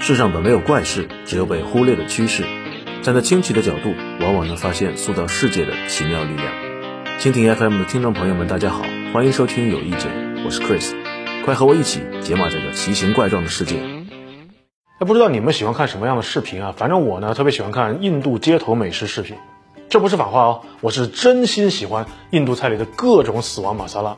[0.00, 2.42] 世上本没有怪事，只有被忽略的趋势。
[3.02, 6.50] 站在清奇的角度，往往能发现塑造世界的奇妙力量。
[7.18, 8.82] 蜻蜓 FM 的听众朋友们，大家好，
[9.12, 10.10] 欢迎收听有意见，
[10.46, 10.94] 我是 Chris，
[11.44, 13.76] 快和我一起解码这个奇形怪状的世界。
[14.98, 16.74] 哎，不知道你们喜欢看什么样的视频啊？
[16.74, 19.36] 反正我呢，特别喜欢看印度街头美食视频。
[19.90, 24.16] 这不是反话哦，我是真心喜欢印度菜里的各种死亡玛莎拉。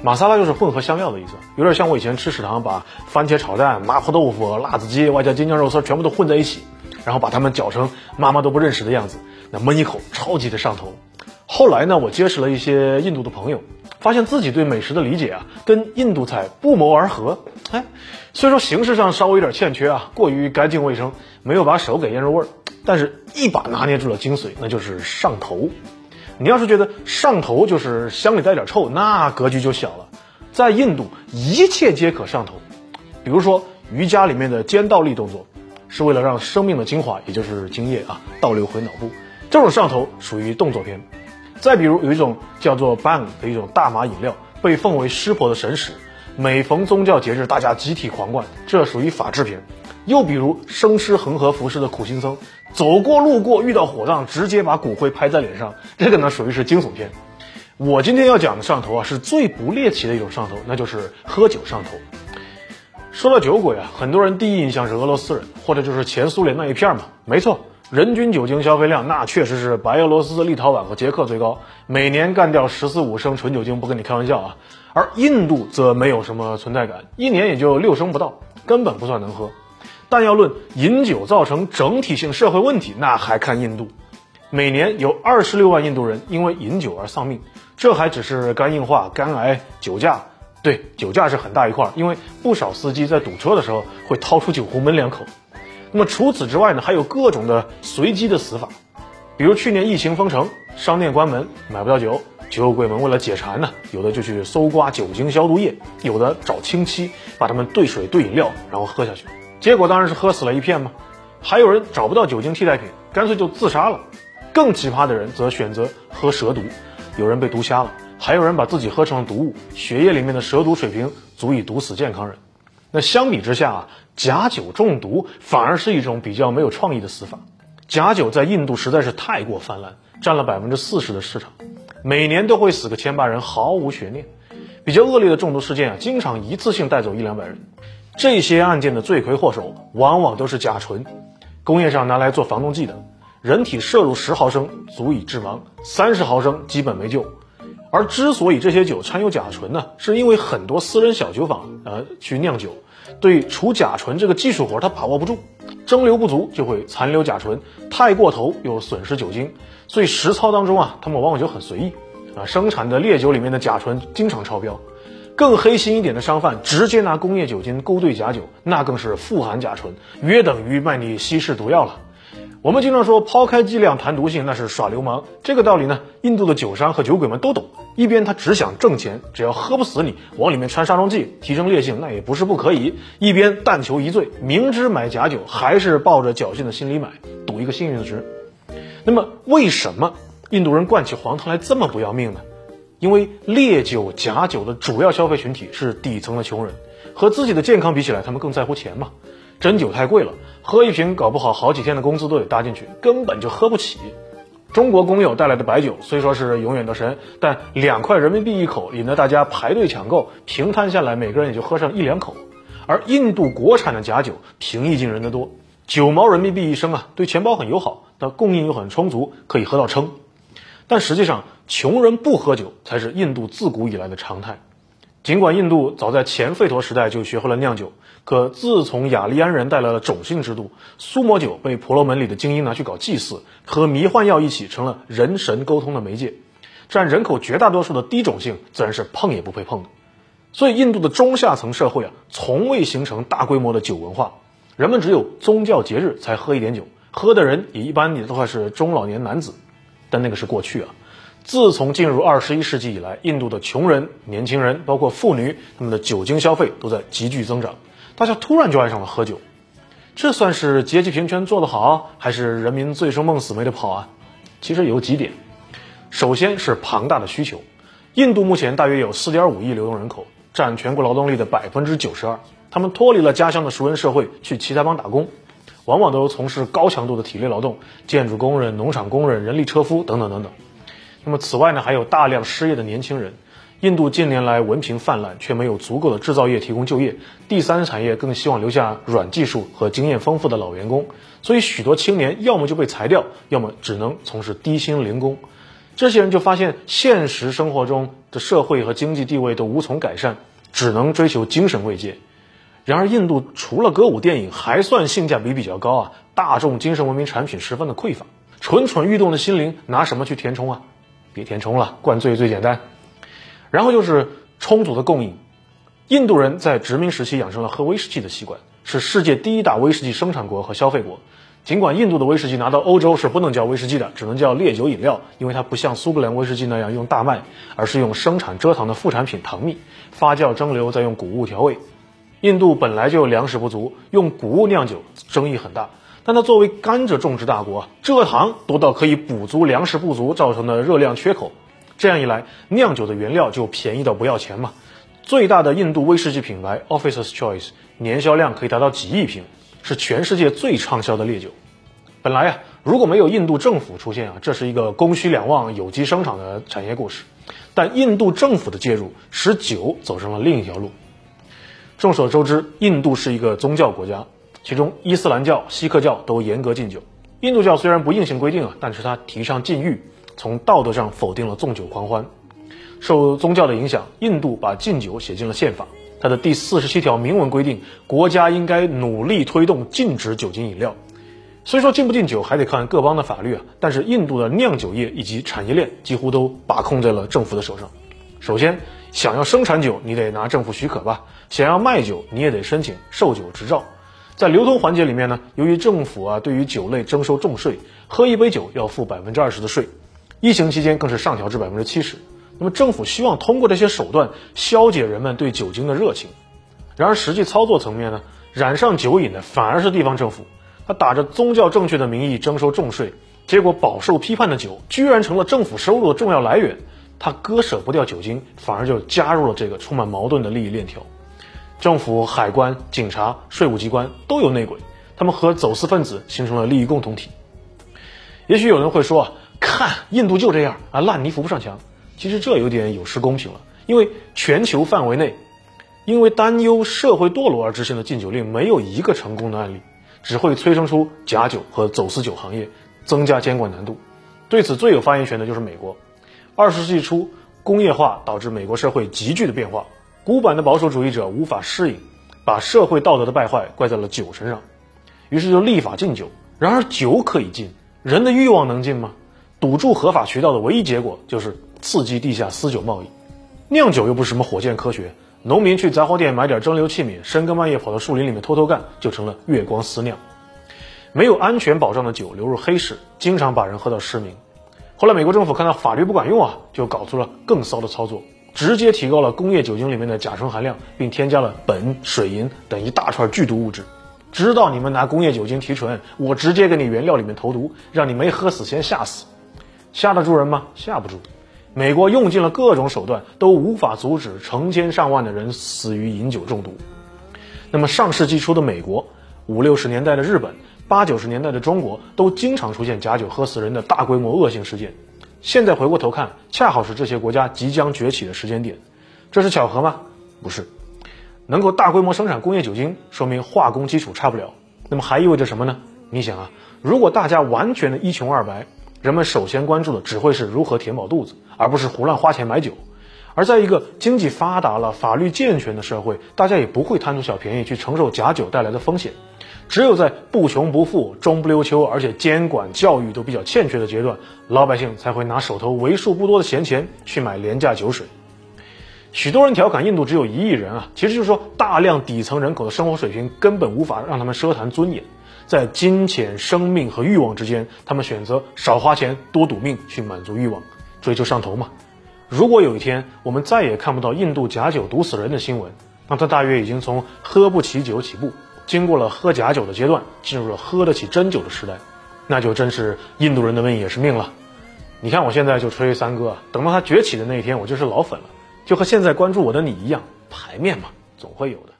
[0.00, 6.62] 玛莎拉就是混合香料的意思，有点像我以前吃食堂把番茄炒蛋、麻婆豆腐、辣子鸡外加京酱肉丝全部都混在一起，
[7.04, 9.18] 然后把它们搅成妈妈都不认识的样子，
[9.50, 10.94] 那闷一口超级的上头。
[11.46, 13.62] 后来呢，我结识了一些印度的朋友，
[13.98, 17.40] 发现自己对美食的理解啊，跟印度菜不谋而合。
[17.72, 17.84] 哎，
[18.34, 21.10] 虽说形式上稍微有点欠缺啊，过于干净卫生，
[21.42, 22.48] 没有把手给腌入味儿，
[22.84, 25.70] 但是一把拿捏住了精髓，那就是上头。
[26.38, 30.08] 你要是觉得上头就是香里带点臭，那格局就小了。
[30.52, 32.54] 在印度，一切皆可上头。
[33.24, 35.46] 比如说瑜伽里面的尖倒立动作，
[35.88, 39.10] 是为了让生命的精华，也就是精液啊，倒流回脑部。
[39.50, 41.00] 这种上头属于动作片。
[41.60, 45.92] 再比如有一种叫做 Bang 的一种大麻饮料，被奉为湿婆的神使，
[46.36, 49.66] 每逢宗教节日大家集体狂灌，这属于法制片。
[50.08, 52.38] 又比如生吃恒河服饰的苦行僧，
[52.72, 57.10] 走过路过遇到火葬，直接把骨灰拍在脸上，这个呢属于是惊悚片。
[57.76, 61.90] 我今天要讲的上头啊，是最不猎奇的一种上头，那就是喝酒上头。
[63.12, 67.02] 说到酒鬼啊，很多人第一印象是俄罗斯人，或者就是前苏联那一片嘛。
[67.26, 74.56] 没错，人均酒精消费量那确实是白俄罗斯、立陶宛和捷克最高，每年干掉十四五升纯酒精，不跟你开玩笑啊。
[74.94, 79.50] 而印度则没有什么存在感，一年也就六升不到，根本不算能喝。
[80.08, 83.88] 但要论饮酒造成整体性社会问题，那还看印度。
[84.50, 87.42] 每年有二十六万印度人因为饮酒而丧命，
[87.76, 90.24] 这还只是肝硬化、肝癌、酒驾。
[90.62, 95.24] 对，酒驾是很大一块，因为不少司机在堵车的时候会掏出酒壶闷两口。
[95.92, 98.68] 那么除此之外呢，还有各种的随机的死法，
[99.36, 109.26] 比如去年疫情封城，商店关门，买不到酒，酒鬼们为了解馋呢，有的就去搜刮酒精消毒液，有的找清漆把它们兑水兑饮料，然后喝下去。
[109.60, 110.92] 结果当然是喝死了一片嘛，
[111.40, 114.00] 还有人找不到酒精替代品，干脆就自杀了。
[114.52, 116.62] 更奇葩的人则选择喝蛇毒，
[117.16, 122.38] 有人被毒瞎了，还有人把自己喝成了毒物，血液里面的蛇毒水平足以毒死健康人。
[122.90, 127.40] 那相比之下啊，假酒中毒反而是一种比较没有创意的死法。
[127.86, 131.52] 假酒在印度实在是太过泛滥，占了百分之四十的市场，
[132.02, 134.26] 每年都会死个千八人，毫无悬念。
[134.84, 137.58] 比较恶劣的中毒事件啊，经常一次性带走一两百人。
[138.18, 141.06] 这些案件的罪魁祸首往往都是甲醇，
[141.62, 143.00] 工业上拿来做防冻剂的。
[143.42, 147.24] 人体摄入十毫升足以致盲，三十毫升基本没救。
[147.92, 152.70] 而之所以这些酒掺有甲醇呢，是因为很多私人小酒坊呃去酿酒，
[153.20, 155.38] 对除甲醇这个技术活他把握不住，
[155.86, 159.54] 蒸馏不足就会残留甲醇，太过头又损失酒精，
[159.86, 161.92] 所以实操当中啊，他们往往就很随意
[162.36, 164.76] 啊，生产的烈酒里面的甲醇经常超标。
[165.38, 172.00] 更黑心一点的商贩，直接拿工业酒精勾兑假酒，那更是富含甲醇，约等于卖你稀释毒药了。
[172.60, 175.22] 我们经常说，抛开剂量谈毒性，那是耍流氓。
[175.44, 177.66] 这个道理呢，印度的酒商和酒鬼们都懂。
[177.94, 182.94] 一边他只想挣钱，只要喝不死你，往里面掺杀虫剂，提升烈性，那也不是不可以。
[183.20, 187.10] 一边但求一醉，明知买假酒，还是抱着侥幸的心理买，
[187.46, 188.26] 赌一个幸运值。
[189.04, 190.14] 那么，为什么
[190.50, 192.40] 印度人灌起黄汤来这么不要命呢？
[192.98, 196.74] 因为烈酒、假酒的主要消费群体是底层的穷人，
[197.14, 199.10] 和自己的健康比起来，他们更在乎钱嘛。
[199.60, 200.32] 真酒太贵了，
[200.62, 203.98] 喝一瓶搞不好好几天的工资都得搭进去，根本就喝不起。
[204.72, 212.36] 中国工友带来的白酒虽说是永远的神，但两块人民币一口，引得大家排队抢购，平摊下来每个人也就喝上一两口。
[212.86, 215.50] 而印度国产的假酒平易近人的多，
[215.86, 220.10] 九毛人民币一升啊，对钱包很友好，那供应又很充足，可以喝到撑。
[220.86, 224.58] 但实际上，穷人不喝酒才是印度自古以来的常态。
[225.22, 227.92] 尽管印度早在前吠陀时代就学会了酿酒，
[228.24, 236.34] 可自从雅利安人带来了种姓制度，苏摩酒被婆罗门里的精英拿去搞祭祀，和迷幻药一起成了人神沟通的媒介。
[236.88, 239.90] 占人口绝大多数的低种姓自然是碰也不配碰的。
[240.54, 244.36] 所以，印度的中下层社会啊，从未形成大规模的酒文化，
[244.76, 249.52] 人们只有宗教节日才喝一点酒，喝的人也一般也都还是中老年男子。
[250.08, 250.88] 但那个是过去啊，
[251.48, 257.76] 自从进入二十一世纪以来，印度的穷人、年轻人，包括妇女，他们的酒精消费都在急剧增长，
[258.16, 259.40] 大家突然就爱上了喝酒，
[260.14, 264.08] 这算是阶级平权做得好，还是人民醉生梦死没得跑啊？
[264.60, 265.32] 其实有几点，
[266.10, 267.62] 首先是庞大的需求，
[268.12, 272.40] 印度目前大约有四点五亿流动人口，占全国劳动力的百分之九十二，
[272.70, 275.28] 他们脱离了家乡的熟人社会，去其他邦打工，
[275.86, 280.52] 往往都从事高强度的体力劳动，建筑工人、农场工人、人力车夫等等等等。
[281.24, 283.34] 那么此外呢，还有大量失业的年轻人。
[283.80, 287.14] 印度近年来文凭泛滥，却没有足够的制造业提供就业，
[287.48, 291.06] 第三产业更希望留下软技术和经验丰富的老员工，
[291.42, 295.38] 所以许多青年要么就被裁掉，要么只能从事低薪零工。
[295.94, 300.38] 这些人就发现，现实生活中的社会和经济地位都无从改善，
[300.72, 302.16] 只能追求精神慰藉。
[302.84, 308.26] 然而，印度除了歌舞电影，还算性价比比较高啊，大众精神文明产品十分的匮乏，
[308.60, 310.82] 蠢蠢欲动的心灵拿什么去填充啊？
[311.38, 312.80] 别填充了，灌醉最简单。
[313.70, 315.38] 然后就是充足的供应。
[316.08, 321.20] 印度人在殖民时期养成了喝威士忌的习惯，是世界第一大威士忌生产国和消费国。
[321.64, 327.42] 尽管印度的威士忌拿到欧洲是不能叫威士忌的，只能叫烈酒饮料，因为它不像苏格兰威士忌那样用大麦，
[327.76, 329.78] 而是用生产蔗糖的副产品糖蜜
[330.10, 331.78] 发酵蒸馏，再用谷物调味。
[332.40, 335.90] 印度本来就粮食不足，用谷物酿酒争议很大。
[336.28, 341.52] 但它作为甘蔗种植大国，蔗糖多到可以补足粮食不足造成的热量缺口。
[341.96, 344.74] 这样一来，酿酒的原料就便宜到不要钱嘛。
[345.22, 349.44] 最大的印度威士忌品牌 Officer's Choice 年销量可以达到几亿瓶，
[349.82, 351.48] 是全世界最畅销的烈酒。
[352.20, 357.24] 本来啊，如果没有印度政府出现啊，这是一个供需两旺、有机生产的产业故事。
[357.72, 360.90] 但印度政府的介入，使酒走上了另一条路。
[361.96, 364.26] 众所周知，印度是一个宗教国家，
[364.68, 367.02] 其中伊斯兰教、锡克教都严格禁酒。
[367.40, 370.02] 印度教虽然不硬性规定啊，但是它提倡禁欲。
[370.36, 372.26] 从道德上否定了纵酒狂欢。
[373.00, 375.86] 受宗教的影响，印度把禁酒写进了宪法。
[376.20, 380.94] 它的第四十七条明文规定，国家应该努力推动禁止酒精饮料。
[381.64, 387.88] 虽说禁不禁酒还得看各邦的法律啊，但是印度的酿酒业以及产业链几乎都把控在了政府的手上。
[388.38, 388.78] 首先，
[389.12, 393.82] 想要生产酒，你得拿政府许可吧；想要卖酒，你也得申请售酒执照。
[394.38, 399.88] 在流通环节里面呢，由于政府啊对于酒类征收重税，喝一杯酒要付百分之二十的税。
[400.38, 402.18] 疫情期间更是上调至百分之七十。
[402.56, 406.30] 那么政府希望通过这些手段消解人们对酒精的热情。
[406.96, 408.20] 然而实际操作层面呢，
[408.52, 410.44] 染上酒瘾的反而是地方政府。
[410.86, 413.14] 他打着宗教正确的名义征收重税，
[413.48, 416.78] 结果饱受批判的酒居然成了政府收入的重要来源。
[417.18, 421.02] 他割舍不掉酒精，反而就加入了这个充满矛盾的利益链条。
[421.80, 424.78] 政府、海关、警察、税务机关都有内鬼，
[425.16, 427.30] 他们和走私分子形成了利益共同体。
[428.46, 429.32] 也许有人会说啊。
[429.60, 431.80] 看，印度就这样啊，烂泥扶不上墙。
[432.16, 435.34] 其实这有点有失公平了，因为全球范围内，
[436.04, 439.80] 因为担忧社会堕落而执行的禁酒令，没有一个成功的案例，
[440.22, 442.68] 只会催生出假酒和走私酒行业，
[443.04, 443.98] 增加监管难度。
[444.48, 445.96] 对此最有发言权的就是美国。
[446.54, 447.30] 二十世纪初，
[447.64, 449.86] 工业化导致美国社会急剧的变化，
[450.28, 451.96] 古板的保守主义者无法适应，
[452.44, 454.60] 把社会道德的败坏怪在了酒身上，
[455.30, 456.28] 于是就立法禁酒。
[456.58, 457.72] 然而酒可以禁，
[458.02, 459.12] 人的欲望能禁吗？
[459.58, 463.06] 堵住合法渠道的唯一结果就是刺激地下私酒贸易。
[463.68, 470.18] 酿酒又不是什么火箭科学，农民去杂货店买点蒸馏器皿，深更半夜跑到树林里面偷偷干，就成了月光私酿。
[471.14, 474.36] 没有安全保障的酒流入黑市，经常把人喝到失明。
[474.98, 478.22] 后来美国政府看到法律不管用啊，就搞出了更骚的操作，
[478.58, 483.84] 直接提高了工业酒精里面的甲醇含量，并添加了苯、水银等一大串剧毒物质。
[484.32, 489.26] 知道你们拿工业酒精提纯，我直接给你原料里面投毒，让你没喝死先吓死。
[489.92, 490.64] 吓得住人吗？
[490.74, 491.20] 吓不住。
[491.72, 496.76] 美国用尽了各种手段，都无法阻止成千上万的人死于饮酒中毒。
[497.70, 499.06] 那么上世纪初的美国，
[499.46, 500.52] 五六十年代的日本，
[500.88, 504.92] 八九十年代的中国，都经常出现假酒喝死人的大规模恶性事件。
[505.40, 508.78] 现在回过头看，恰好是这些国家即将崛起的时间点。
[509.30, 510.00] 这是巧合吗？
[510.42, 510.66] 不是。
[511.46, 514.52] 能够大规模生产工业酒精，说明化工基础差不了。
[514.88, 515.78] 那么还意味着什么呢？
[516.10, 516.50] 你想啊，
[516.82, 518.66] 如果大家完全的一穷二白。
[519.00, 522.72] 人们首先关注的只会是如何填饱肚子，而不是胡乱花钱买酒。
[523.38, 529.12] 而在一个经济发达了、法律健全的社会，大家也不会贪图小便宜去承受假酒带来的风险。
[529.68, 534.18] 只有在不穷不富、中不溜秋，而且监管教育都比较欠缺的阶段，
[534.48, 538.08] 老百姓才会拿手头为数不多的闲钱去买廉价酒水。
[539.12, 545.04] 许多人调侃印度只有一亿人啊，其实就是说大量底层人口的生活水平根本无法让他们奢谈尊严。
[545.46, 550.60] 在金钱、生命和欲望之间，他们选择少花钱、多赌命去满足欲望，
[551.00, 551.68] 追求上头嘛。
[552.28, 555.72] 如果有一天我们再也看不到印度假酒毒死人的新闻，
[556.08, 558.32] 那他大约已经从喝不起酒起步，
[558.66, 561.78] 经过了喝假酒的阶段，进入了喝得起真酒的时代，
[562.26, 564.30] 那就真是印度人的命也是命了。
[565.00, 568.26] 你看我现在就吹三哥，等到他崛起的那一天，我就是老粉了，
[568.66, 571.72] 就和现在关注我的你一样，排面嘛，总会有的。